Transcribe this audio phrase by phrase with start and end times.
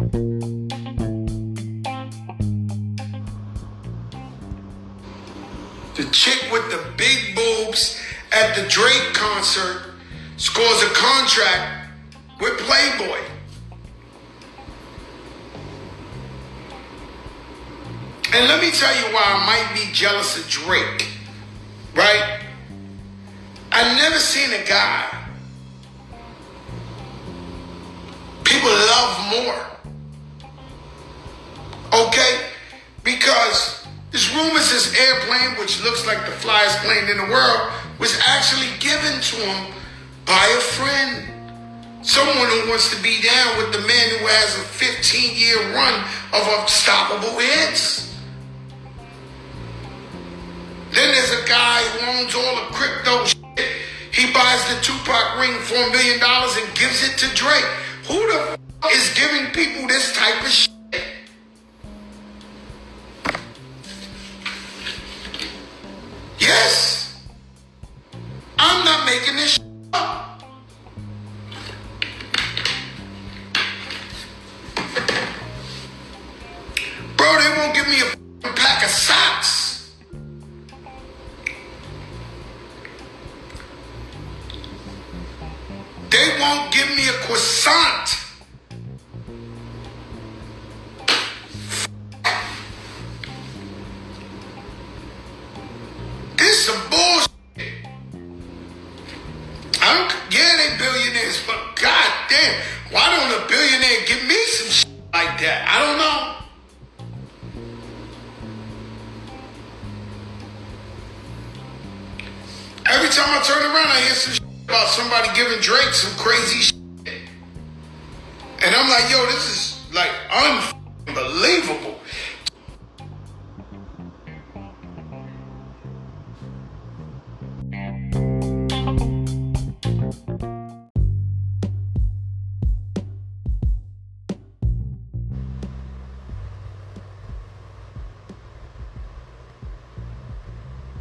[0.00, 0.06] The
[6.10, 8.00] chick with the big boobs
[8.32, 9.92] at the Drake concert
[10.38, 11.90] scores a contract
[12.40, 13.18] with Playboy.
[18.32, 21.08] And let me tell you why I might be jealous of Drake,
[21.94, 22.40] right?
[23.70, 25.20] I've never seen a guy
[28.50, 29.69] people love more.
[31.92, 32.40] Okay?
[33.02, 38.18] Because there's rumors this airplane, which looks like the flyest plane in the world, was
[38.26, 39.74] actually given to him
[40.26, 41.26] by a friend.
[42.02, 45.94] Someone who wants to be down with the man who has a 15 year run
[46.32, 48.10] of unstoppable hits.
[50.92, 53.66] Then there's a guy who owns all the crypto shit.
[54.12, 57.64] He buys the Tupac ring for a million dollars and gives it to Drake.
[58.08, 60.69] Who the f- is giving people this type of shit?
[69.10, 69.59] Making this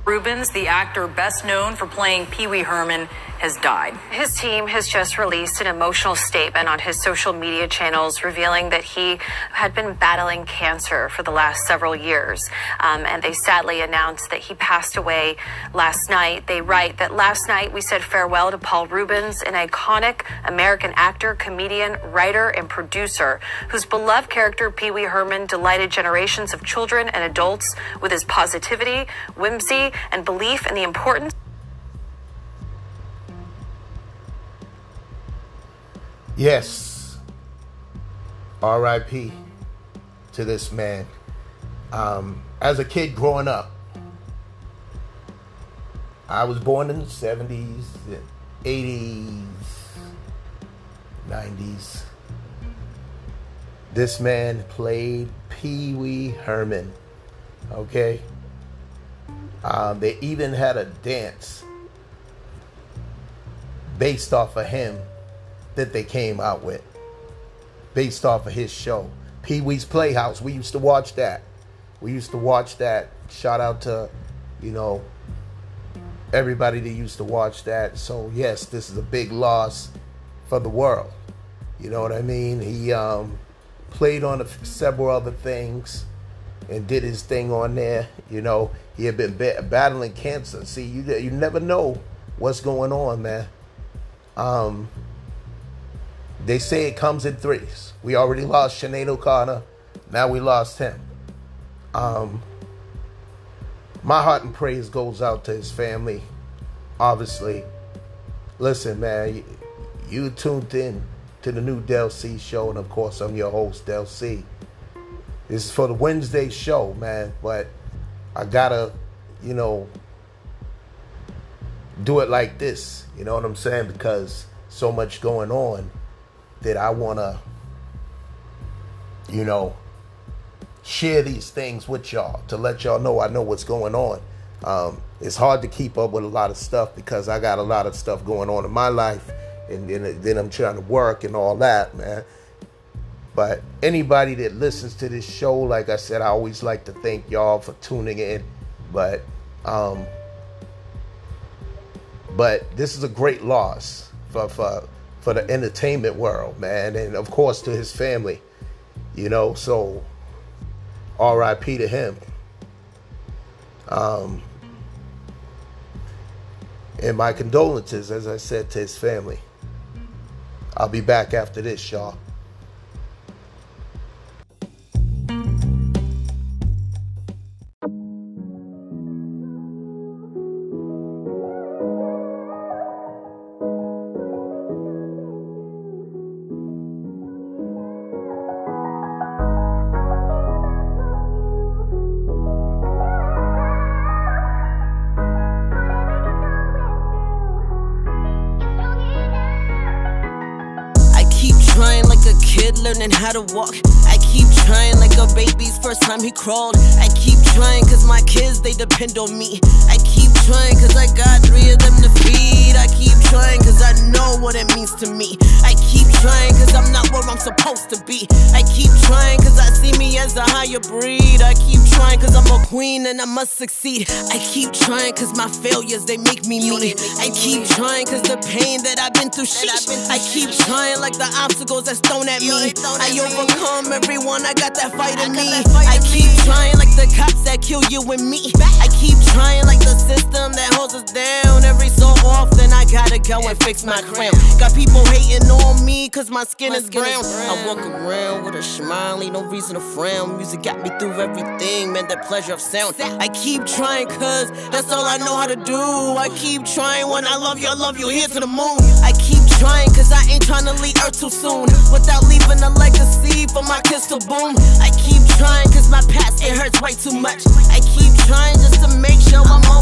[0.09, 3.08] Reubens, the actor best known for playing Pee Wee Herman,
[3.39, 3.97] has died.
[4.11, 8.83] His team has just released an emotional statement on his social media channels revealing that
[8.83, 9.17] he
[9.51, 12.49] had been battling cancer for the last several years.
[12.79, 15.38] Um, and they sadly announced that he passed away
[15.73, 16.47] last night.
[16.47, 21.33] They write that last night we said farewell to Paul Reubens, an iconic American actor,
[21.33, 23.39] comedian, writer, and producer
[23.69, 29.05] whose beloved character Pee Wee Herman delighted generations of children and adults with his positivity,
[29.35, 31.33] whimsy, and belief in the importance.
[36.39, 37.17] Yes.
[38.63, 39.33] R.I.P.
[40.31, 41.05] to this man.
[41.91, 43.72] Um, as a kid growing up,
[46.29, 47.83] I was born in the 70s,
[48.63, 49.44] 80s,
[51.28, 52.03] 90s.
[53.94, 56.94] This man played Pee Wee Herman.
[57.69, 58.22] Okay?
[59.66, 61.66] Um, they even had a dance
[63.97, 65.01] based off of him
[65.79, 66.84] that they came out with
[67.94, 69.09] based off of his show.
[69.44, 70.41] Pee Wee's Playhouse.
[70.41, 71.41] We used to watch that.
[72.01, 73.09] We used to watch that.
[73.29, 74.09] Shout out to,
[74.62, 75.01] you know,
[76.34, 77.97] everybody that used to watch that.
[77.97, 79.90] So yes, this is a big loss
[80.47, 81.12] for the world.
[81.79, 82.59] You know what I mean?
[82.59, 83.40] He um,
[83.90, 86.06] played on several other things
[86.69, 88.09] and did his thing on there.
[88.29, 90.66] You know, he had been ba- battling cancer.
[90.66, 92.01] See, you you never know
[92.38, 93.47] what's going on, man.
[94.35, 94.90] Um,
[96.45, 97.94] they say it comes in threes.
[98.03, 99.61] We already lost Sinead O'Connor.
[100.11, 101.00] Now we lost him.
[101.94, 102.41] Um,
[104.03, 106.23] my heart and praise goes out to his family.
[106.99, 107.63] Obviously,
[108.57, 109.45] listen, man, you,
[110.09, 111.03] you tuned in
[111.41, 114.43] to the new Del C show, and of course, I'm your host, Del C.
[115.47, 117.67] This is for the Wednesday show, man, but
[118.35, 118.93] I gotta,
[119.43, 119.87] you know,
[122.03, 123.05] do it like this.
[123.17, 123.87] You know what I'm saying?
[123.87, 125.90] Because so much going on
[126.61, 127.40] that I wanna,
[129.29, 129.76] you know,
[130.84, 134.22] share these things with y'all to let y'all know I know what's going on.
[134.64, 137.64] Um, it's hard to keep up with a lot of stuff because I got a
[137.64, 139.29] lot of stuff going on in my life,
[139.70, 142.23] and then, then I'm trying to work and all that, man.
[143.35, 147.29] But anybody that listens to this show, like I said, I always like to thank
[147.29, 148.44] y'all for tuning in.
[148.91, 149.22] But
[149.64, 150.05] um,
[152.35, 154.88] but this is a great loss for for
[155.21, 158.41] for the entertainment world, man, and of course to his family.
[159.16, 160.03] You know, so
[161.19, 161.77] R.I.P.
[161.79, 162.16] to him.
[163.89, 164.41] Um,
[167.01, 169.39] and my condolences, as I said, to his family.
[170.77, 172.17] I'll be back after this, y'all.
[201.79, 202.18] playing like
[202.84, 203.76] learning how to walk.
[204.08, 206.76] I keep trying like a baby's first time he crawled.
[207.00, 209.59] I keep trying cause my kids, they depend on me.
[209.88, 212.76] I keep trying cause I got three of them to feed.
[212.76, 215.38] I keep trying cause I know what it means to me.
[215.64, 218.28] I keep trying cause I'm not where I'm supposed to be.
[218.53, 221.41] I keep trying cause I see me as a higher breed.
[221.41, 224.09] I keep trying cause I'm a queen and I must succeed.
[224.29, 226.94] I keep trying cause my failures, they make me me.
[227.20, 229.72] I keep trying cause the pain that I've been through, shit.
[230.09, 232.48] I keep trying like the obstacles that's thrown at me.
[232.51, 235.53] I overcome everyone, I got that fight in me.
[235.85, 238.51] I keep trying like the cops that kill you and me.
[238.81, 241.63] I keep trying like the system that holds us down.
[241.63, 244.34] Every so often, I gotta go and fix my crown.
[244.57, 247.23] Got people hating on me cause my skin, is, brown.
[247.23, 250.37] I walk around with a smiley, no reason to frown.
[250.37, 252.95] Music got me through everything, man, the pleasure of sound.
[252.99, 255.78] I keep trying cause that's all I know how to do.
[255.78, 258.81] I keep trying when I love you, I love you here to the moon.
[259.05, 261.67] I keep trying cause I ain't trying to leave Earth too soon.
[261.91, 264.56] Without leaving a legacy for my kids to boom.
[264.79, 267.44] I keep trying cause my past, it hurts way too much.
[267.67, 269.78] I keep trying just to make sure I'm always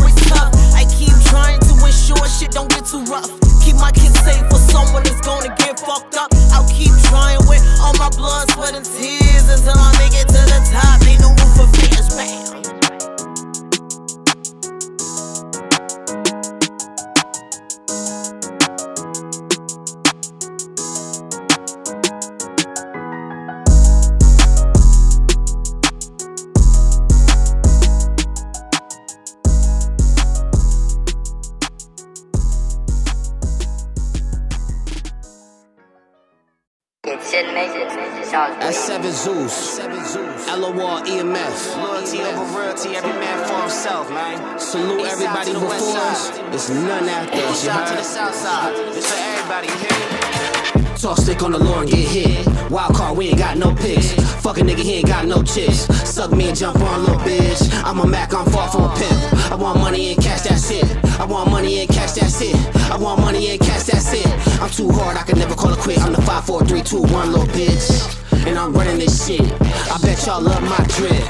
[68.77, 69.41] running this shit.
[69.41, 71.25] I bet y'all love my drip.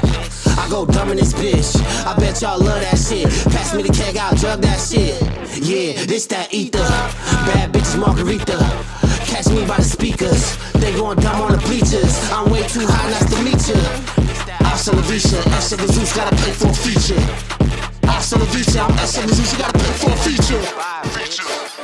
[0.60, 1.80] I go dumb in this bitch.
[2.04, 3.26] I bet y'all love that shit.
[3.52, 5.16] Pass me the keg, I'll drug that shit.
[5.56, 6.86] Yeah, this that ether.
[7.48, 8.58] Bad bitches margarita.
[9.24, 10.56] Catch me by the speakers.
[10.74, 12.12] They going dumb on the bleachers.
[12.30, 13.80] I'm way too high, nice to meet you.
[14.68, 17.20] Hasta la vista, Esther Zeus gotta pay for a feature.
[18.04, 20.62] Hasta la vista, I'm Esther Zeus, you gotta pay for a feature.
[21.16, 21.77] Feature.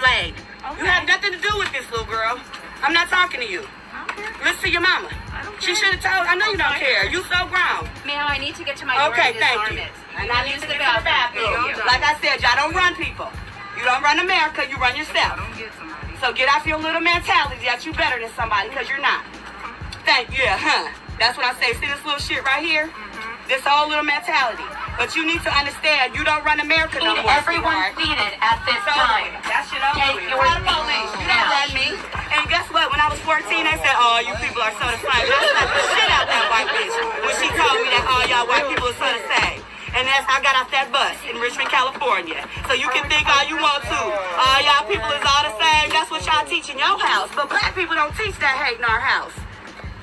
[0.00, 2.40] You have nothing to do with this little girl.
[2.82, 3.64] I'm not talking to you.
[4.44, 5.12] Listen to your mama.
[5.60, 6.24] She should have told.
[6.24, 7.04] I know you don't care.
[7.08, 7.84] You so grown.
[8.08, 9.84] Ma'am, I need to get to my door okay, thank you.
[9.84, 9.92] It.
[10.16, 11.76] And I need to get to the bathroom.
[11.84, 13.28] Like I said, y'all don't run people.
[13.76, 14.64] You don't run America.
[14.68, 15.36] You run yourself.
[16.20, 19.24] So get off your little mentality that you better than somebody because you're not.
[20.04, 20.88] Thank you, yeah, huh?
[21.20, 21.72] That's what I say.
[21.76, 22.88] See this little shit right here?
[22.88, 23.48] Mm-hmm.
[23.48, 24.64] This whole little mentality.
[25.00, 27.32] But you need to understand, you don't run America no more.
[27.32, 29.32] Everyone seated at this so, time.
[29.48, 31.12] That shit over Take your Call the police.
[31.16, 31.88] You don't run me.
[32.36, 32.92] And guess what?
[32.92, 35.24] When I was 14, they said, oh, you people are so the same.
[35.24, 36.92] I slapped the shit out that white bitch
[37.24, 39.64] when she told me that all y'all white people are so the same.
[39.96, 42.44] And that's I got off that bus in Richmond, California.
[42.68, 44.00] So you can think all you want to.
[44.04, 45.96] All y'all people is all the same.
[45.96, 47.32] That's what y'all teach in your house.
[47.32, 49.32] But black people don't teach that hate in our house.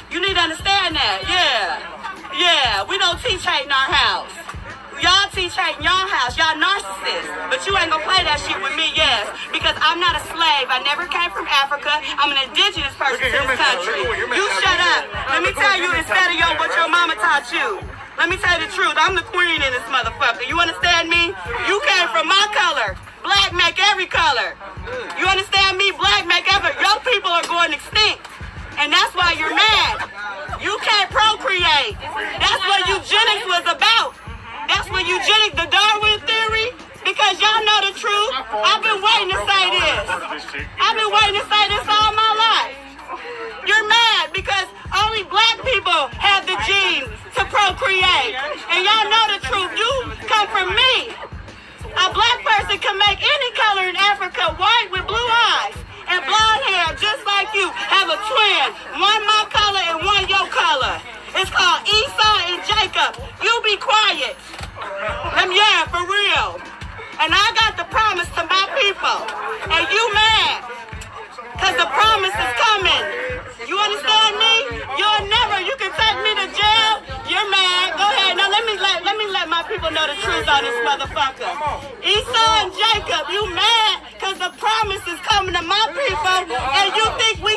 [0.09, 1.21] You need to understand that?
[1.29, 1.85] Yeah.
[2.33, 4.56] Yeah, we don't teach hate in our house.
[4.97, 6.33] Y'all teach hate in y'all house.
[6.33, 7.29] Y'all narcissists.
[7.53, 9.29] But you ain't gonna play that shit with me, yes.
[9.53, 10.67] Because I'm not a slave.
[10.73, 12.01] I never came from Africa.
[12.17, 14.09] I'm an indigenous person to this country.
[14.33, 15.01] You shut up.
[15.29, 17.77] Let me tell you instead of yo what your mama taught you.
[18.17, 18.97] Let me tell you the truth.
[18.97, 20.49] I'm the queen in this motherfucker.
[20.49, 21.29] You understand me?
[21.69, 22.97] You came from my color.
[23.21, 24.57] Black make every color.
[25.21, 25.93] You understand me?
[25.93, 26.73] Black make every.
[26.81, 28.25] Your people are going extinct.
[28.81, 30.09] And that's why you're mad.
[30.57, 31.93] You can't procreate.
[32.41, 34.17] That's what eugenics was about.
[34.67, 36.69] That's what eugenics, the Darwin theory.
[37.07, 38.31] Because y'all know the truth.
[38.51, 40.03] I've been waiting to say this.
[40.75, 42.75] I've been waiting to say this all my life.
[43.63, 47.07] You're mad because only black people have the genes
[47.39, 48.35] to procreate.
[48.71, 49.71] And y'all know the truth.
[49.75, 49.91] You
[50.27, 51.15] come from me.
[51.95, 55.75] A black person can make any color in Africa white with blue eyes
[56.11, 57.71] and blonde hair just like you.
[57.71, 58.65] Have a twin.
[58.99, 60.99] One my color and one your color.
[61.37, 63.13] It's called Esau and Jacob.
[63.45, 64.33] You be quiet.
[65.37, 66.57] Them yeah, for real.
[67.21, 69.21] And I got the promise to my people.
[69.69, 70.65] And you mad.
[71.61, 73.03] Cause the promise is coming.
[73.69, 74.81] You understand me?
[74.97, 76.93] You'll never, you can take me to jail.
[77.29, 77.97] You're mad.
[78.01, 78.33] Go ahead.
[78.37, 81.53] Now let me let let me let my people know the truth on this motherfucker.
[82.01, 86.37] Esau and Jacob, you mad because the promise is coming to my people.
[86.49, 87.53] And you think we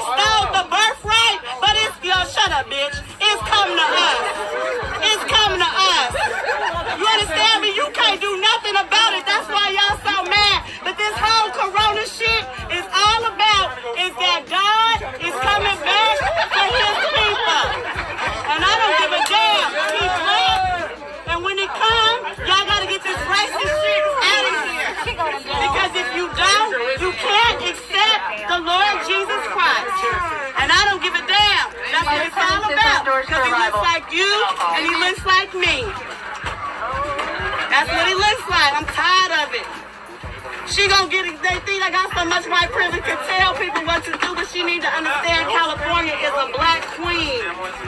[41.81, 44.85] I got so much white privilege to tell people what to do, but she need
[44.85, 47.41] to understand California is a black queen,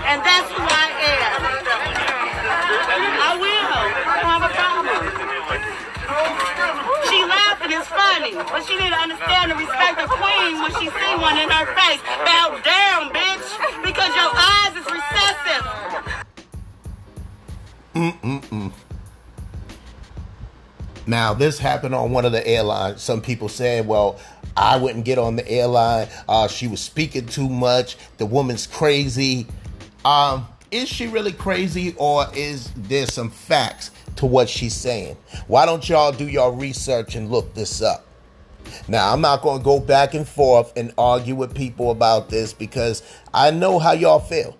[0.08, 1.38] and that's who I am.
[3.20, 3.76] I will.
[4.08, 5.00] I don't have a problem.
[7.12, 10.88] She laughing is funny, but she need to understand and respect the queen when she
[10.88, 12.00] see one in her face.
[12.24, 13.44] Bow down, bitch,
[13.84, 14.71] because your eyes
[21.06, 23.02] Now, this happened on one of the airlines.
[23.02, 24.20] Some people saying, well,
[24.56, 26.08] I wouldn't get on the airline.
[26.28, 27.96] Uh, she was speaking too much.
[28.18, 29.46] The woman's crazy.
[30.04, 35.16] Um, is she really crazy or is there some facts to what she's saying?
[35.46, 38.06] Why don't y'all do your research and look this up?
[38.88, 42.52] Now, I'm not going to go back and forth and argue with people about this
[42.52, 43.02] because
[43.34, 44.56] I know how y'all feel.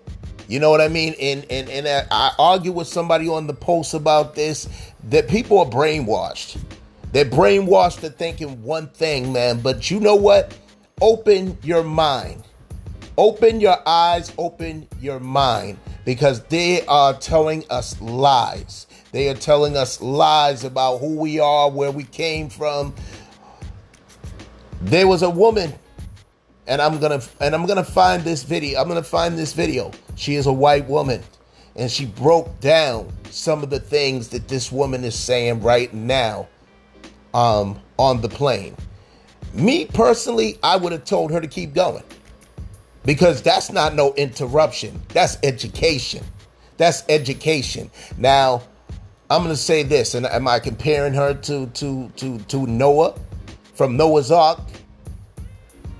[0.53, 1.15] You know what I mean?
[1.19, 4.69] And and and I argue with somebody on the post about this
[5.05, 6.61] that people are brainwashed.
[7.11, 9.61] They're brainwashed to thinking one thing, man.
[9.61, 10.55] But you know what?
[11.01, 12.43] Open your mind.
[13.17, 18.85] Open your eyes, open your mind because they are telling us lies.
[19.11, 22.93] They are telling us lies about who we are, where we came from.
[24.81, 25.73] There was a woman
[26.67, 28.79] and I'm gonna and I'm gonna find this video.
[28.79, 29.91] I'm gonna find this video.
[30.15, 31.21] She is a white woman,
[31.75, 36.47] and she broke down some of the things that this woman is saying right now,
[37.33, 38.75] um, on the plane.
[39.53, 42.03] Me personally, I would have told her to keep going,
[43.05, 45.01] because that's not no interruption.
[45.09, 46.23] That's education.
[46.77, 47.91] That's education.
[48.17, 48.63] Now,
[49.29, 53.15] I'm gonna say this, and am I comparing her to to to to Noah
[53.75, 54.59] from Noah's Ark?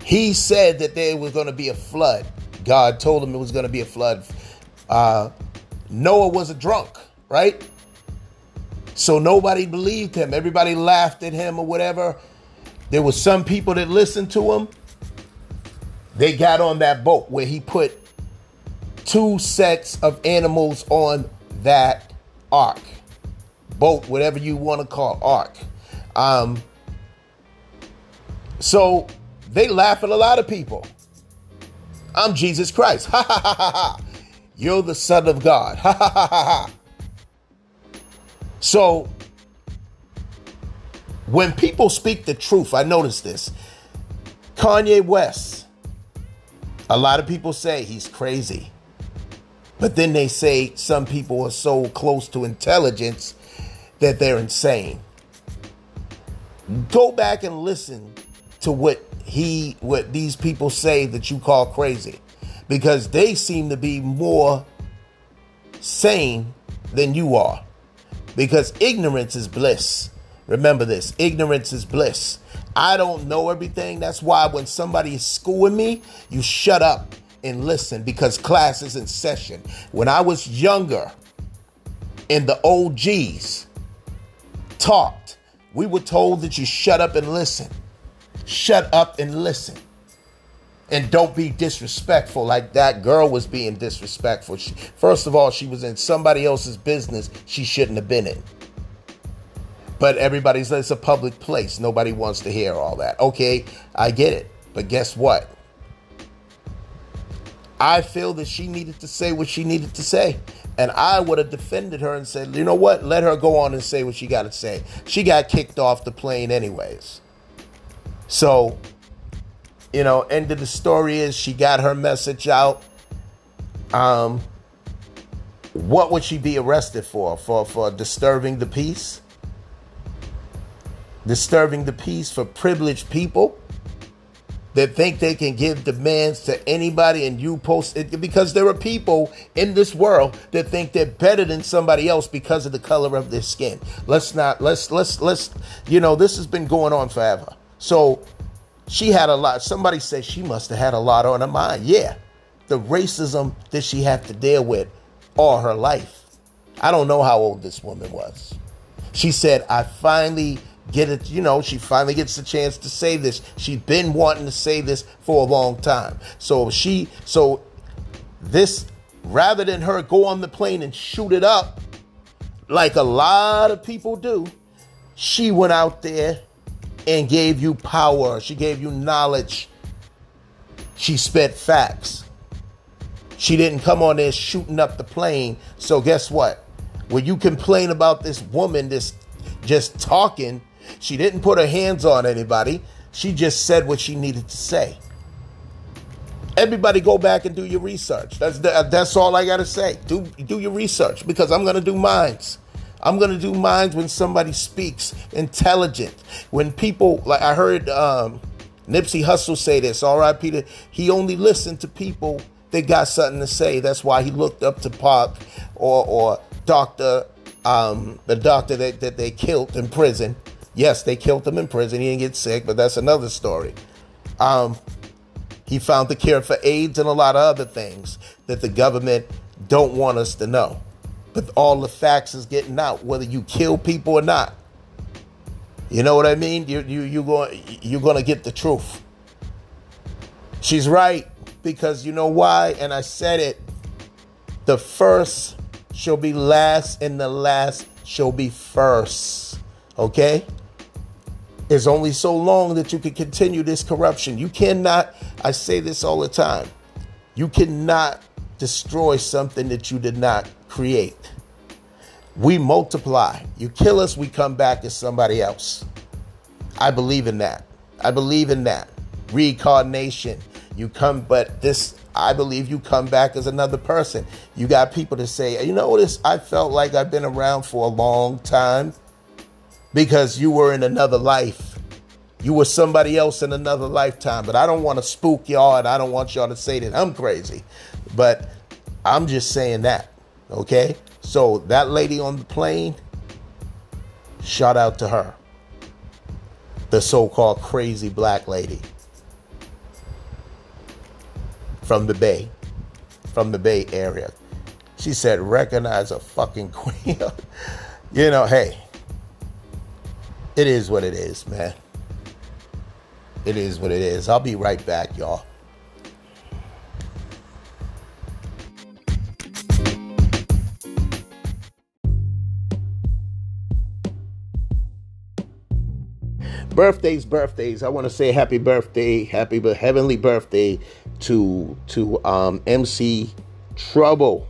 [0.03, 2.25] He said that there was going to be a flood.
[2.65, 4.25] God told him it was going to be a flood.
[4.89, 5.29] Uh,
[5.89, 6.89] Noah was a drunk,
[7.29, 7.67] right?
[8.95, 10.33] So nobody believed him.
[10.33, 12.15] Everybody laughed at him or whatever.
[12.89, 14.67] There was some people that listened to him.
[16.15, 17.97] They got on that boat where he put
[19.05, 21.29] two sets of animals on
[21.63, 22.13] that
[22.51, 22.79] ark,
[23.79, 25.57] boat, whatever you want to call ark.
[26.15, 26.61] Um,
[28.59, 29.07] so
[29.53, 30.85] they laugh at a lot of people.
[32.15, 33.07] I'm Jesus Christ.
[33.11, 33.99] Ha ha ha ha ha.
[34.55, 35.77] You're the Son of God.
[35.83, 36.71] Ha ha ha ha ha.
[38.59, 39.07] So
[41.27, 43.51] when people speak the truth, I notice this.
[44.55, 45.67] Kanye West,
[46.89, 48.71] a lot of people say he's crazy.
[49.79, 53.35] But then they say some people are so close to intelligence
[53.99, 54.99] that they're insane.
[56.89, 58.13] Go back and listen
[58.63, 62.19] to what he what these people say that you call crazy
[62.67, 64.65] because they seem to be more
[65.79, 66.53] sane
[66.93, 67.63] than you are.
[68.35, 70.09] Because ignorance is bliss.
[70.47, 72.39] Remember this ignorance is bliss.
[72.75, 73.99] I don't know everything.
[73.99, 78.95] That's why when somebody is schooling me, you shut up and listen because class is
[78.95, 79.61] in session.
[79.91, 81.11] When I was younger
[82.29, 83.67] and the OGs
[84.79, 85.37] talked,
[85.73, 87.69] we were told that you shut up and listen.
[88.45, 89.77] Shut up and listen.
[90.89, 94.57] And don't be disrespectful like that girl was being disrespectful.
[94.57, 98.43] She, first of all, she was in somebody else's business she shouldn't have been in.
[99.97, 101.79] But everybody's, it's a public place.
[101.79, 103.19] Nobody wants to hear all that.
[103.19, 104.51] Okay, I get it.
[104.73, 105.49] But guess what?
[107.79, 110.39] I feel that she needed to say what she needed to say.
[110.77, 113.03] And I would have defended her and said, you know what?
[113.03, 114.83] Let her go on and say what she got to say.
[115.05, 117.21] She got kicked off the plane, anyways.
[118.27, 118.77] So,
[119.91, 122.83] you know, end of the story is she got her message out.
[123.93, 124.41] Um,
[125.73, 127.37] what would she be arrested for?
[127.37, 129.21] For for disturbing the peace?
[131.25, 133.57] Disturbing the peace for privileged people
[134.73, 138.73] that think they can give demands to anybody and you post it because there are
[138.73, 143.15] people in this world that think they're better than somebody else because of the color
[143.15, 143.79] of their skin.
[144.07, 145.51] Let's not let's let's let's
[145.87, 147.55] you know this has been going on forever.
[147.83, 148.21] So
[148.87, 149.61] she had a lot.
[149.61, 151.83] Somebody said she must have had a lot on her mind.
[151.83, 152.15] Yeah.
[152.67, 154.87] The racism that she had to deal with
[155.35, 156.23] all her life.
[156.79, 158.55] I don't know how old this woman was.
[159.11, 160.59] She said, I finally
[160.93, 163.41] get it, you know, she finally gets the chance to say this.
[163.57, 166.17] She's been wanting to say this for a long time.
[166.39, 167.63] So she, so
[168.39, 168.85] this,
[169.25, 171.81] rather than her go on the plane and shoot it up
[172.69, 174.45] like a lot of people do,
[175.15, 176.39] she went out there
[177.07, 178.39] and gave you power.
[178.39, 179.69] She gave you knowledge.
[180.95, 182.23] She spit facts.
[183.37, 185.57] She didn't come on there shooting up the plane.
[185.77, 186.63] So guess what?
[187.09, 189.13] When you complain about this woman this
[189.65, 190.61] just talking,
[190.99, 192.81] she didn't put her hands on anybody.
[193.11, 194.97] She just said what she needed to say.
[196.55, 198.39] Everybody go back and do your research.
[198.39, 199.97] That's that's all I got to say.
[200.07, 202.59] Do do your research because I'm going to do mines.
[203.03, 206.15] I'm gonna do mines when somebody speaks intelligent.
[206.49, 208.41] When people like I heard um,
[208.87, 210.01] Nipsey Hussle say this.
[210.01, 210.63] All right, Peter.
[210.89, 213.79] He only listened to people that got something to say.
[213.79, 215.37] That's why he looked up to Pop
[215.75, 217.25] or or Doctor
[217.65, 220.35] um, the doctor that, that they killed in prison.
[220.75, 222.01] Yes, they killed him in prison.
[222.01, 223.73] He didn't get sick, but that's another story.
[224.39, 224.77] Um,
[225.65, 229.25] he found the cure for AIDS and a lot of other things that the government
[229.67, 230.81] don't want us to know.
[231.33, 234.53] But all the facts is getting out, whether you kill people or not.
[235.89, 236.67] You know what I mean?
[236.67, 239.01] You you you going you're going to get the truth.
[240.61, 241.27] She's right
[241.61, 242.75] because you know why?
[242.79, 243.61] And I said it.
[244.65, 245.57] The first
[245.93, 249.59] shall be last, and the last shall be first.
[249.97, 250.45] Okay?
[251.69, 254.37] It's only so long that you can continue this corruption.
[254.37, 256.67] You cannot, I say this all the time,
[257.35, 258.21] you cannot
[258.57, 261.31] destroy something that you did not create.
[262.35, 263.43] We multiply.
[263.59, 265.85] You kill us, we come back as somebody else.
[266.79, 267.67] I believe in that.
[268.03, 268.89] I believe in that.
[269.31, 270.39] Reincarnation.
[270.75, 274.25] You come, but this, I believe you come back as another person.
[274.55, 277.85] You got people to say, you know this, I felt like I've been around for
[277.85, 278.93] a long time
[279.93, 281.77] because you were in another life.
[282.41, 284.43] You were somebody else in another lifetime.
[284.43, 286.95] But I don't want to spook y'all and I don't want y'all to say that
[286.95, 287.63] I'm crazy.
[288.15, 288.49] But
[289.05, 290.12] I'm just saying that.
[290.51, 290.95] Okay?
[291.21, 292.95] So that lady on the plane,
[294.43, 295.33] shout out to her.
[296.89, 298.79] The so called crazy black lady
[301.81, 302.49] from the Bay,
[303.33, 304.31] from the Bay Area.
[304.97, 307.19] She said, recognize a fucking queen.
[308.11, 308.77] you know, hey,
[310.55, 311.73] it is what it is, man.
[313.45, 314.29] It is what it is.
[314.29, 315.45] I'll be right back, y'all.
[326.75, 327.83] Birthdays birthdays.
[327.83, 330.79] I want to say happy birthday happy but heavenly birthday
[331.21, 333.29] to to um, mc
[333.75, 334.47] trouble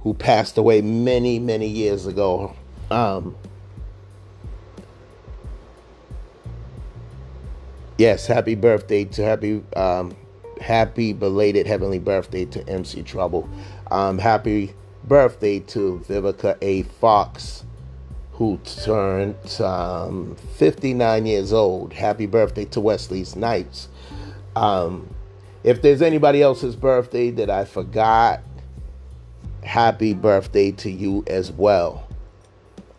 [0.00, 2.54] who passed away many many years ago.
[2.90, 3.36] Um,
[7.98, 10.16] yes happy birthday to happy um,
[10.60, 13.48] happy belated heavenly birthday to mc trouble.
[13.90, 16.82] Um, happy birthday to vivica a.
[16.82, 17.64] Fox
[18.36, 21.94] who turned um, 59 years old.
[21.94, 23.88] Happy birthday to Wesley Snipes.
[24.54, 25.08] Um,
[25.64, 28.42] if there's anybody else's birthday that I forgot,
[29.64, 32.06] happy birthday to you as well.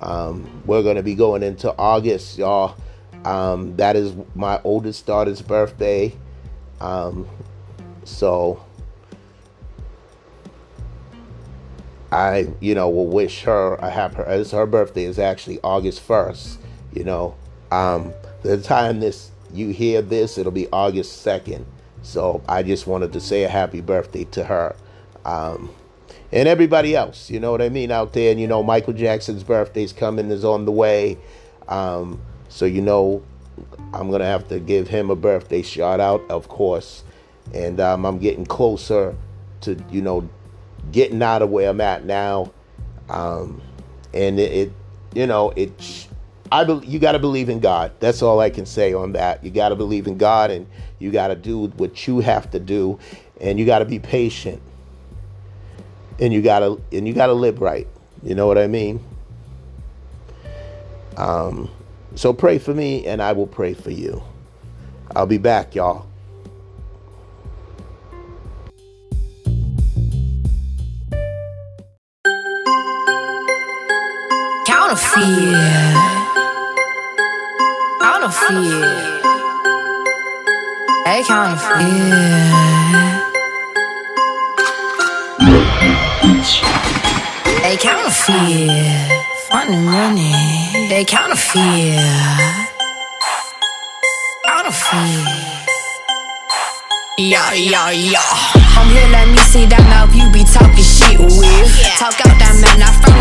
[0.01, 2.75] Um, we're going to be going into August, y'all.
[3.23, 6.13] Um, that is my oldest daughter's birthday.
[6.81, 7.27] Um,
[8.05, 8.65] so
[12.11, 14.21] I, you know, will wish her a happy.
[14.27, 16.59] it's her birthday is actually August first.
[16.93, 17.35] You know,
[17.71, 21.65] um, the time this you hear this, it'll be August second.
[22.01, 24.75] So I just wanted to say a happy birthday to her.
[25.25, 25.69] Um,
[26.31, 28.31] and everybody else, you know what I mean, out there.
[28.31, 31.17] And you know, Michael Jackson's birthday's coming, is on the way.
[31.67, 33.23] Um, so you know,
[33.93, 37.03] I'm gonna have to give him a birthday shout out, of course.
[37.53, 39.15] And um, I'm getting closer
[39.61, 40.29] to you know
[40.91, 42.51] getting out of where I'm at now.
[43.09, 43.61] Um,
[44.13, 44.71] and it, it,
[45.13, 46.07] you know, it.
[46.51, 47.91] I you got to believe in God.
[47.99, 49.43] That's all I can say on that.
[49.43, 50.65] You got to believe in God, and
[50.99, 52.99] you got to do what you have to do,
[53.41, 54.61] and you got to be patient,
[56.19, 57.87] and you got to and you got to live right.
[58.23, 59.03] You know what I mean?
[61.17, 61.69] Um,
[62.15, 64.23] so pray for me, and I will pray for you.
[65.15, 66.06] I'll be back, y'all.
[74.87, 75.97] Counterfeit.
[77.99, 79.21] Counterfeit.
[81.03, 81.83] Hey, counterfeit.
[87.63, 89.11] They counterfeit.
[89.49, 90.87] Funny money.
[90.87, 91.99] They counterfeit.
[94.45, 95.27] Counterfeit.
[97.17, 98.21] Yeah, yeah, yeah.
[98.77, 101.75] I'm here, let me see that mouth you be talking shit with.
[101.99, 103.16] Talk out that man, not from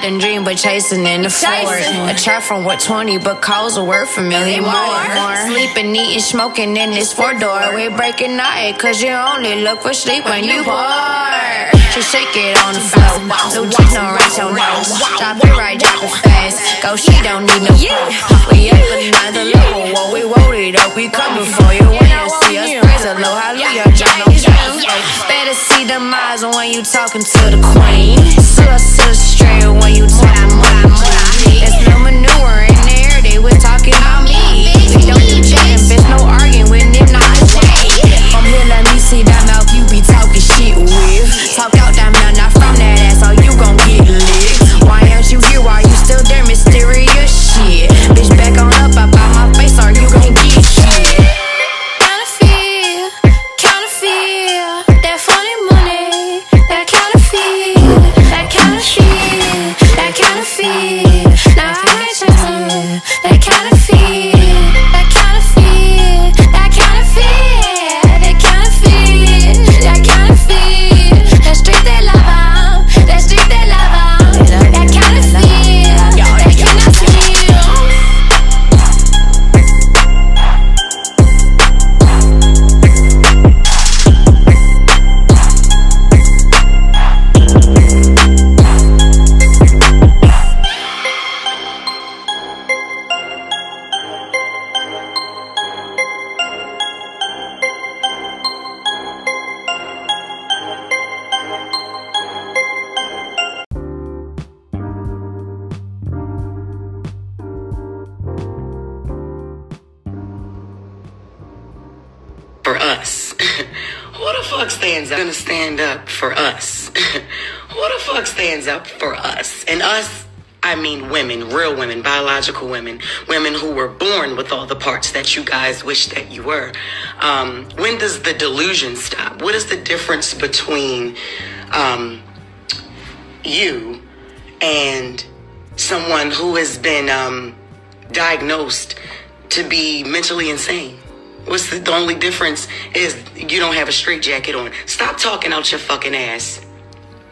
[0.00, 1.80] got them dream, but chasing in the Ford.
[2.08, 5.46] A trap from what 20, but calls a word for million more.
[5.46, 7.74] Sleeping, eating, smoking in this four door.
[7.74, 11.70] We breaking night, cause you only look for sleep when you bored.
[11.92, 13.18] She shake it on the floor.
[13.54, 14.88] No cheat, no right, your nose.
[15.18, 16.82] Drop it right, drop it fast.
[16.82, 18.56] Go, she don't need no phone.
[18.56, 20.39] We up another level, whoa, we rolled
[20.70, 20.94] it up.
[20.94, 22.70] We coming for you when you see us.
[22.84, 24.26] Praise the Lord, hallelujah, jump.
[25.26, 28.18] Better see them eyes when you talking to the queen.
[28.70, 31.58] Us straight when you talking money.
[31.58, 32.29] There's no manure
[114.30, 115.18] Who the fuck stands up?
[115.18, 116.88] Gonna stand up for us.
[117.68, 119.64] Who the fuck stands up for us?
[119.64, 120.24] And us,
[120.62, 125.10] I mean women, real women, biological women, women who were born with all the parts
[125.12, 126.72] that you guys wish that you were.
[127.18, 129.42] Um, when does the delusion stop?
[129.42, 131.16] What is the difference between
[131.72, 132.22] um,
[133.42, 134.00] you
[134.60, 135.24] and
[135.74, 137.56] someone who has been um,
[138.12, 138.94] diagnosed
[139.48, 140.99] to be mentally insane?
[141.46, 144.70] What's the, the only difference is you don't have a straight jacket on.
[144.86, 146.64] Stop talking out your fucking ass.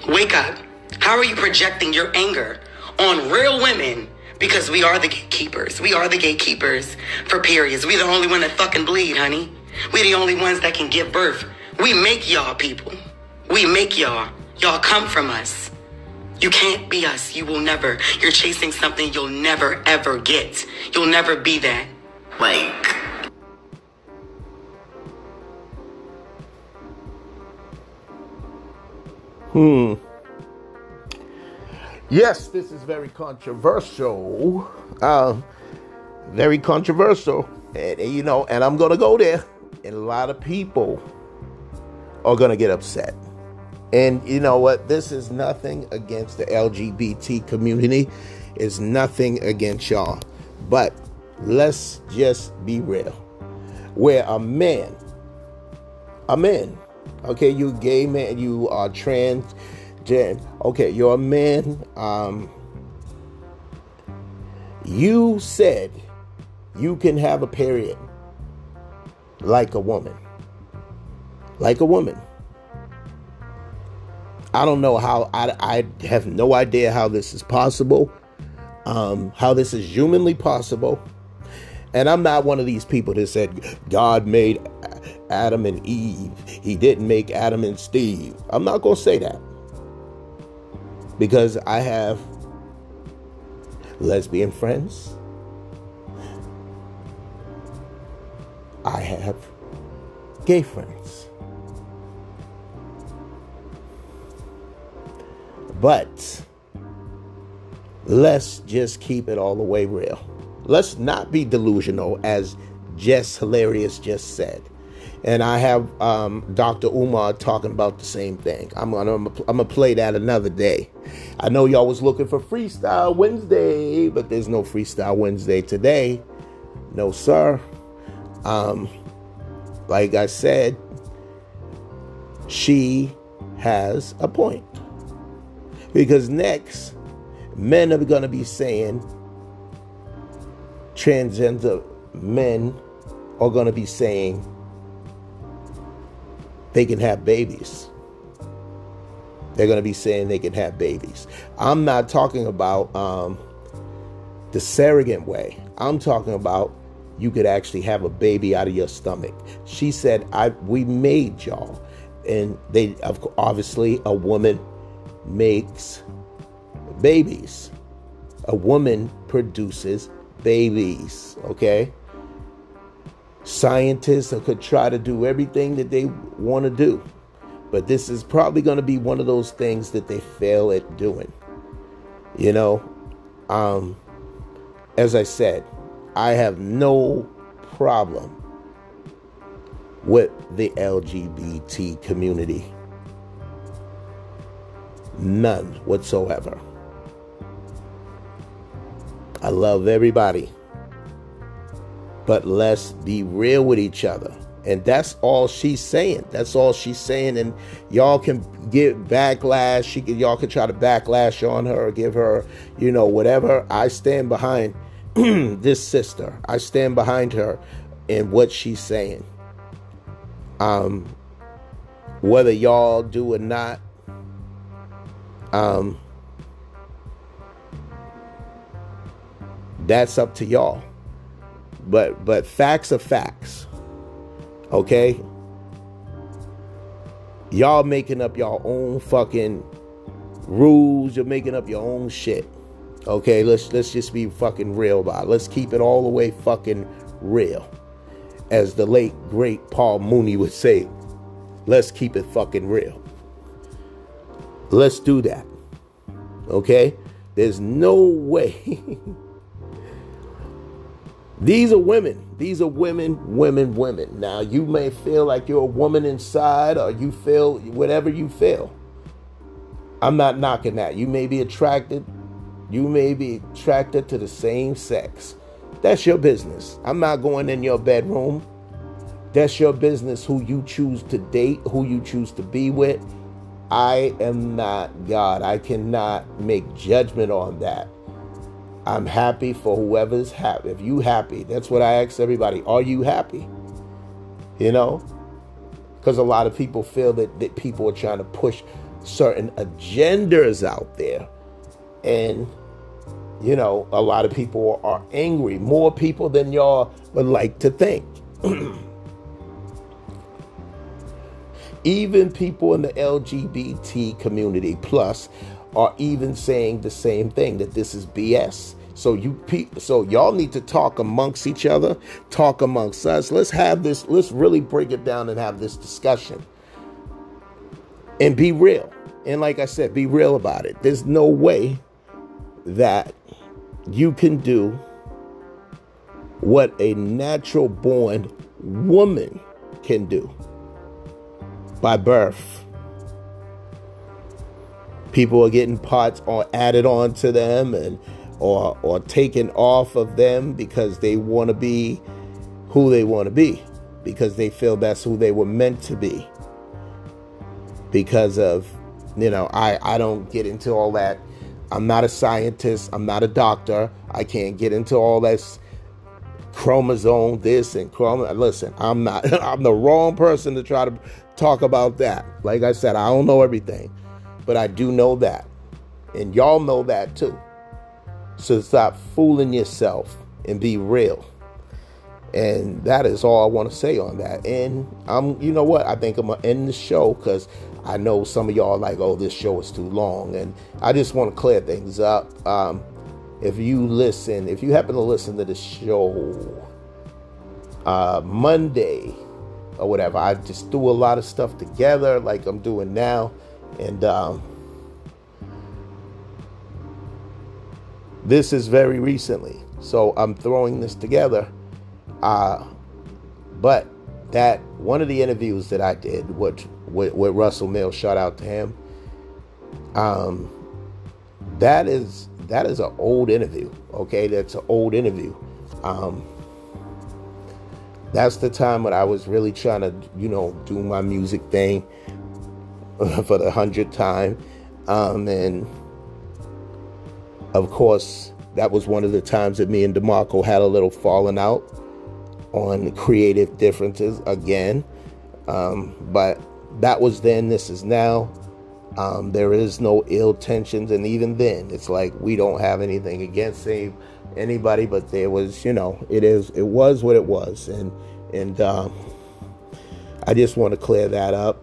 [0.09, 0.59] Wake up.
[1.01, 2.61] How are you projecting your anger
[2.99, 4.09] on real women?
[4.39, 5.81] Because we are the gatekeepers.
[5.81, 7.85] We are the gatekeepers for periods.
[7.85, 9.53] We the only one that fucking bleed, honey.
[9.93, 11.45] We the only ones that can give birth.
[11.81, 12.93] We make y'all people.
[13.51, 14.31] We make y'all.
[14.59, 15.71] Y'all come from us.
[16.41, 17.35] You can't be us.
[17.35, 17.99] You will never.
[18.21, 20.65] You're chasing something you'll never ever get.
[20.95, 21.87] You'll never be that.
[22.39, 22.97] Like.
[29.59, 29.95] Hmm.
[32.11, 34.71] Yes, this is very controversial.
[35.03, 35.43] Um,
[36.29, 37.49] very controversial.
[37.75, 39.45] And, you know, and I'm going to go there.
[39.83, 41.03] And a lot of people
[42.25, 43.17] are going to get upset.
[43.93, 44.87] And you know what?
[44.87, 48.09] This is nothing against the LGBT community.
[48.55, 50.21] It's nothing against y'all.
[50.69, 50.95] But
[51.41, 53.11] let's just be real.
[53.97, 54.95] Where a man,
[56.29, 56.79] a man,
[57.25, 59.55] okay, you gay man, you are trans,
[60.11, 62.49] okay, you're a man, um,
[64.85, 65.91] you said
[66.79, 67.99] you can have a period
[69.41, 70.17] like a woman.
[71.59, 72.19] Like a woman.
[74.55, 78.11] I don't know how, I, I have no idea how this is possible,
[78.87, 81.01] um, how this is humanly possible.
[81.95, 84.61] And I'm not one of these people that said God made
[85.31, 86.33] Adam and Eve.
[86.47, 88.35] He didn't make Adam and Steve.
[88.51, 89.41] I'm not going to say that.
[91.19, 92.21] Because I have
[94.01, 95.15] lesbian friends.
[98.85, 99.37] I have
[100.47, 101.27] gay friends.
[105.81, 106.43] But
[108.07, 110.19] let's just keep it all the way real.
[110.65, 112.57] Let's not be delusional, as
[112.97, 114.63] Jess Hilarious just said.
[115.25, 116.87] And I have um, Dr.
[116.89, 118.71] Umar talking about the same thing.
[118.77, 120.91] I'm gonna I'm gonna play that another day.
[121.41, 126.23] I know y'all was looking for Freestyle Wednesday, but there's no Freestyle Wednesday today.
[126.95, 127.61] No, sir.
[128.45, 128.89] Um,
[129.89, 130.77] like I said,
[132.47, 133.13] she
[133.59, 134.65] has a point.
[135.93, 136.95] Because next,
[137.57, 139.01] men are to be saying,
[140.95, 141.83] transgender
[142.15, 142.79] men
[143.41, 144.45] are to be saying
[146.73, 147.89] they can have babies.
[149.55, 151.27] They're going to be saying they can have babies.
[151.59, 153.37] I'm not talking about um,
[154.53, 155.61] the surrogate way.
[155.79, 156.73] I'm talking about
[157.19, 159.35] you could actually have a baby out of your stomach.
[159.65, 161.83] She said, "I we made y'all,"
[162.29, 162.95] and they
[163.37, 164.61] obviously a woman
[165.27, 166.03] makes
[167.01, 167.71] babies.
[168.45, 170.09] A woman produces
[170.43, 171.93] babies, okay?
[173.49, 176.05] Scientists could try to do everything that they
[176.37, 177.03] want to do,
[177.71, 180.99] but this is probably going to be one of those things that they fail at
[180.99, 181.33] doing.
[182.37, 182.83] You know,
[183.49, 183.97] um,
[184.99, 185.65] as I said,
[186.15, 187.23] I have no
[187.73, 188.37] problem
[190.05, 192.71] with the LGBT community.
[195.17, 196.61] None whatsoever.
[199.41, 200.53] I love everybody.
[202.29, 204.37] But let's be real with each other.
[204.67, 206.27] And that's all she's saying.
[206.31, 207.39] That's all she's saying.
[207.39, 207.55] And
[207.89, 209.85] y'all can get backlash.
[209.85, 212.45] She can, y'all can try to backlash on her, give her,
[212.77, 213.67] you know, whatever.
[213.71, 214.75] I stand behind
[215.15, 216.39] this sister.
[216.47, 217.59] I stand behind her
[218.11, 219.25] and what she's saying.
[220.61, 221.07] Um,
[222.21, 223.81] whether y'all do or not,
[225.55, 225.99] um,
[229.87, 230.83] that's up to y'all.
[231.89, 233.67] But but facts are facts.
[234.71, 235.19] Okay?
[237.51, 239.65] Y'all making up your own fucking
[240.47, 242.47] rules, you're making up your own shit.
[243.07, 245.29] Okay, let's let's just be fucking real about it.
[245.29, 246.87] Let's keep it all the way fucking
[247.23, 247.69] real.
[248.51, 250.89] As the late great Paul Mooney would say,
[251.67, 253.03] let's keep it fucking real.
[254.71, 255.47] Let's do that.
[256.49, 256.95] Okay?
[257.35, 258.99] There's no way.
[261.41, 262.25] These are women.
[262.39, 264.19] These are women, women, women.
[264.19, 268.75] Now, you may feel like you're a woman inside or you feel whatever you feel.
[270.03, 270.97] I'm not knocking that.
[270.97, 272.05] You may be attracted.
[272.71, 275.37] You may be attracted to the same sex.
[275.81, 276.79] That's your business.
[276.85, 278.45] I'm not going in your bedroom.
[279.33, 283.05] That's your business who you choose to date, who you choose to be with.
[283.71, 285.43] I am not God.
[285.43, 287.89] I cannot make judgment on that.
[288.89, 290.71] I'm happy for whoever's happy.
[290.71, 292.63] If you happy, that's what I ask everybody.
[292.67, 293.47] Are you happy?
[294.59, 295.05] You know?
[296.01, 298.63] Because a lot of people feel that, that people are trying to push
[299.05, 301.29] certain agendas out there.
[302.03, 302.47] And,
[303.43, 305.59] you know, a lot of people are angry.
[305.59, 308.07] More people than y'all would like to think.
[311.85, 315.29] even people in the LGBT community plus
[315.77, 318.77] are even saying the same thing that this is BS.
[318.99, 319.41] So you
[319.79, 321.97] so y'all need to talk amongst each other,
[322.31, 323.31] talk amongst us.
[323.31, 326.45] Let's have this let's really break it down and have this discussion.
[328.21, 328.93] And be real.
[329.25, 330.83] And like I said, be real about it.
[330.83, 331.79] There's no way
[332.67, 333.15] that
[333.89, 334.71] you can do
[336.41, 338.29] what a natural born
[338.61, 339.39] woman
[339.85, 340.29] can do
[341.81, 342.65] by birth.
[345.13, 348.01] People are getting parts or added on to them and
[348.41, 352.01] or or taken off of them because they want to be
[352.69, 353.63] who they want to be
[354.05, 356.27] because they feel that's who they were meant to be.
[357.91, 358.71] Because of
[359.17, 361.19] you know I I don't get into all that.
[361.71, 363.91] I'm not a scientist I'm not a doctor.
[364.11, 365.59] I can't get into all this
[366.53, 370.99] chromosome this and chromosome listen I'm not I'm the wrong person to try to
[371.37, 372.25] talk about that.
[372.43, 373.93] Like I said I don't know everything
[374.47, 375.47] but I do know that.
[376.15, 377.39] And y'all know that too
[378.39, 381.25] so stop fooling yourself and be real.
[382.35, 384.47] And that is all I want to say on that.
[384.47, 385.87] And I'm, you know what?
[385.87, 387.49] I think I'm gonna end the show because
[387.85, 390.93] I know some of y'all are like, oh, this show is too long, and I
[390.93, 392.47] just want to clear things up.
[392.47, 392.83] Um,
[393.41, 396.67] if you listen, if you happen to listen to the show
[397.87, 399.15] uh, Monday
[399.79, 403.33] or whatever, I just do a lot of stuff together, like I'm doing now,
[403.79, 404.43] and um,
[408.29, 411.51] This is very recently, so I'm throwing this together.
[412.23, 412.63] Uh,
[413.63, 413.87] but
[414.33, 418.45] that one of the interviews that I did with, with, Russell Mills, shout out to
[418.45, 418.77] him.
[419.95, 420.51] Um,
[421.59, 423.73] that is that is an old interview.
[423.95, 425.35] Okay, that's an old interview.
[425.83, 426.23] Um,
[428.13, 431.81] that's the time when I was really trying to, you know, do my music thing
[433.25, 434.37] for the hundredth time,
[434.87, 435.67] um, and
[437.55, 440.91] of course, that was one of the times that me and DeMarco had a little
[440.91, 441.63] falling out
[442.53, 444.85] on creative differences again.
[445.47, 446.41] Um, but
[446.81, 448.31] that was then, this is now.
[448.97, 453.23] Um, there is no ill tensions, and even then, it's like we don't have anything
[453.23, 453.93] against any,
[454.37, 457.93] anybody, but there was, you know, it is, it was what it was, and
[458.35, 458.93] and um,
[460.27, 461.63] I just want to clear that up.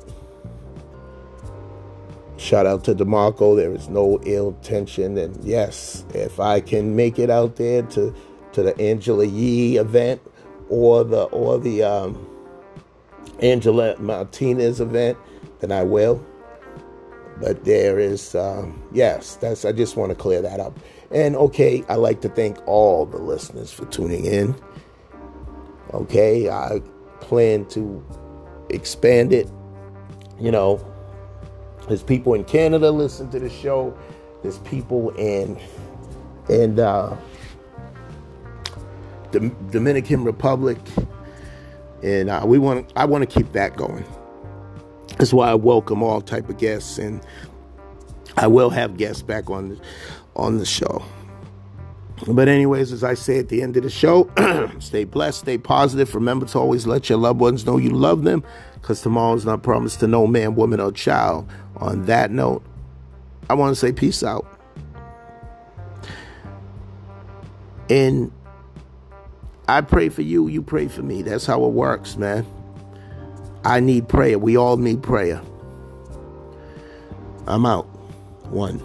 [2.45, 3.55] Shout out to DeMarco.
[3.55, 5.17] There is no ill tension.
[5.17, 8.13] And yes, if I can make it out there to
[8.51, 10.21] to the Angela Yee event
[10.69, 12.27] or the or the um,
[13.39, 15.17] Angela Martinez event,
[15.59, 16.23] then I will.
[17.41, 20.79] But there is um, yes, that's I just want to clear that up.
[21.09, 24.53] And okay, I like to thank all the listeners for tuning in.
[25.95, 26.79] Okay, I
[27.21, 28.05] plan to
[28.69, 29.49] expand it,
[30.39, 30.79] you know,
[31.87, 33.97] there's people in Canada listen to the show.
[34.41, 35.59] There's people in
[36.49, 37.15] and uh,
[39.31, 40.77] the Dominican Republic,
[42.03, 44.05] and uh, we want I want to keep that going.
[45.17, 47.21] That's why I welcome all type of guests, and
[48.37, 49.81] I will have guests back on the,
[50.35, 51.03] on the show.
[52.27, 54.29] But anyways, as I say at the end of the show,
[54.79, 56.15] stay blessed, stay positive.
[56.15, 58.43] Remember to always let your loved ones know you love them,
[58.73, 62.63] because tomorrow is not promised to no man, woman, or child on that note,
[63.49, 64.45] I want to say peace out.
[67.89, 68.31] And
[69.67, 71.21] I pray for you, you pray for me.
[71.21, 72.45] That's how it works, man.
[73.63, 74.37] I need prayer.
[74.37, 75.41] We all need prayer.
[77.47, 77.85] I'm out.
[78.49, 78.77] One.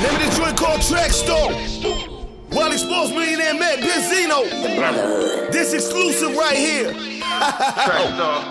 [0.00, 2.52] Name of this joint called Trackstar.
[2.52, 5.50] Wally Sports Millionaire Matt Benzino.
[5.52, 7.13] This exclusive right here.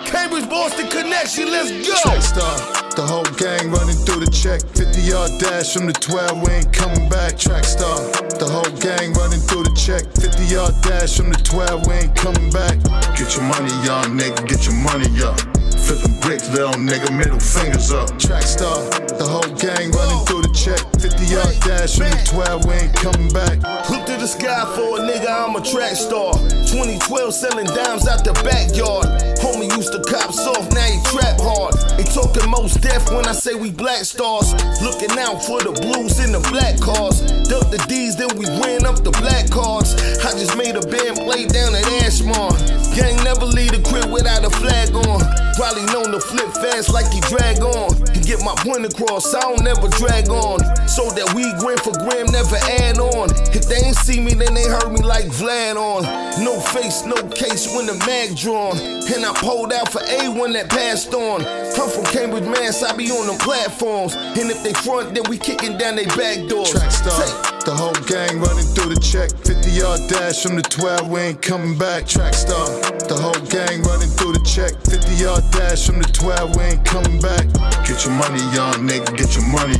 [0.06, 1.94] Cambridge Boston connection, let's go.
[2.04, 4.62] Trackstar, the whole gang running through the check.
[4.76, 7.34] 50 yard dash from the 12, we ain't coming back.
[7.34, 7.98] Trackstar,
[8.38, 10.04] the whole gang running through the check.
[10.20, 12.78] 50 yard dash from the 12, we ain't coming back.
[13.18, 15.40] Get your money, young nigga, get your money up.
[15.84, 18.10] Flipping bricks, little nigga, middle fingers up.
[18.20, 18.88] Trackstar,
[19.18, 20.80] the whole gang running through the check.
[21.02, 23.58] 50 yard dash from the 12, we ain't coming back.
[23.90, 26.34] Look to the sky for a nigga, I'm a track star.
[26.70, 29.10] 2012 selling dimes out the backyard.
[29.42, 31.74] Homie used to cop soft, now he trap hard.
[31.98, 34.54] They talking most deaf when I say we black stars.
[34.80, 37.20] Looking out for the blues in the black cars.
[37.50, 39.98] Duck the D's, then we ran up the black cards.
[40.24, 42.56] I just made a band play down at Ashmore.
[42.94, 45.20] Gang never leave the crib without a flag on.
[45.58, 47.94] Probably known to flip fast like he drag on.
[48.14, 49.34] He get my point across.
[49.34, 50.43] I don't never drag on.
[50.44, 53.32] So that we gram for gram, never add on.
[53.56, 56.04] If they ain't see me, then they heard me like Vlad on.
[56.44, 58.76] No face, no case when the mag drawn.
[58.76, 61.48] And I pulled out for A when that passed on.
[61.48, 64.16] I'm from Cambridge, Mass, I be on them platforms.
[64.16, 66.72] And if they front, then we kicking down they back doors.
[66.72, 67.16] Track star.
[67.64, 69.32] The whole gang running through the check.
[69.48, 72.06] 50 yard dash from the 12, we ain't coming back.
[72.06, 72.68] Track star.
[73.08, 74.76] The whole gang running through the check.
[74.92, 77.48] 50 yard dash from the 12, we ain't coming back.
[77.88, 79.80] Get your money, young nigga, get your money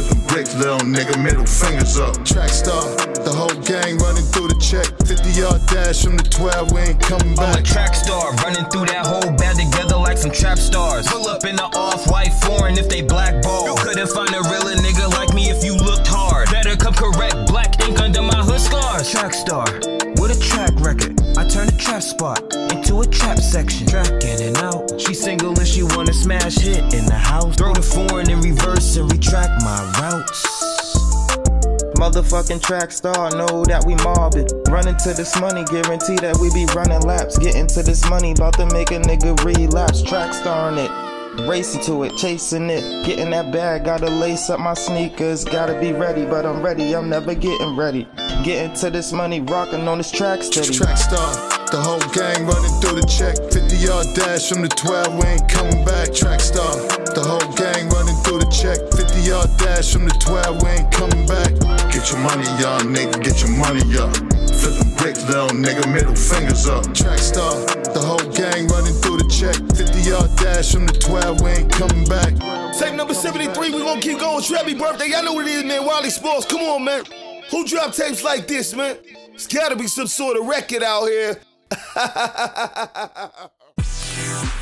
[0.00, 0.06] up.
[0.06, 2.24] Flipping bricks, little nigga, middle fingers up.
[2.24, 2.82] Track star.
[3.20, 4.86] The whole gang running through the check.
[5.06, 7.56] 50 yard dash from the 12, we ain't coming back.
[7.56, 11.06] I'm a track star, running through that whole band together like some trap stars.
[11.06, 13.66] Pull up in the off-white foreign if they blackball.
[13.66, 16.48] You couldn't find a realer nigga like me if you looked hard.
[16.50, 19.10] Better come correct, black ink under my hood scars.
[19.10, 19.66] Track star,
[20.16, 21.19] with a track record.
[21.50, 23.86] Turn the trap spot into a trap section.
[23.88, 25.00] Track in and out.
[25.00, 27.56] She single and she wanna smash hit in the house.
[27.56, 30.46] Throw the foreign in reverse and retract my routes.
[31.98, 34.48] Motherfucking track star, know that we mobbing.
[34.70, 37.36] Running to this money, guarantee that we be running laps.
[37.36, 40.02] Getting to this money, about to make a nigga relapse.
[40.02, 41.09] Track starring it.
[41.38, 43.84] Racing to it, chasing it, getting that bag.
[43.84, 46.94] Gotta lace up my sneakers, gotta be ready, but I'm ready.
[46.94, 48.08] I'm never getting ready.
[48.42, 50.74] Getting to this money, rocking on this track steady.
[50.74, 51.50] Track star.
[51.70, 53.36] The whole gang running through the check.
[53.52, 56.12] 50 yard dash from the 12, we ain't coming back.
[56.12, 56.74] Track star.
[57.14, 58.78] The whole gang running through the check.
[58.90, 61.54] 50 yard dash from the 12, we ain't coming back.
[61.94, 64.10] Get your money, young nigga, get your money up.
[64.50, 66.82] Flipping bricks, little nigga, middle fingers up.
[66.92, 67.54] Track star.
[67.94, 69.09] The whole gang running through
[69.40, 69.56] check.
[69.74, 72.34] 50 yard dash from the 12, we ain't coming back.
[72.78, 74.42] Tape number 73, we gonna keep going.
[74.42, 75.86] Trebby birthday, y'all know what it is, man.
[75.86, 77.04] Wally Sports, come on, man.
[77.50, 78.98] Who drop tapes like this, man?
[79.32, 81.40] It's gotta be some sort of record out here.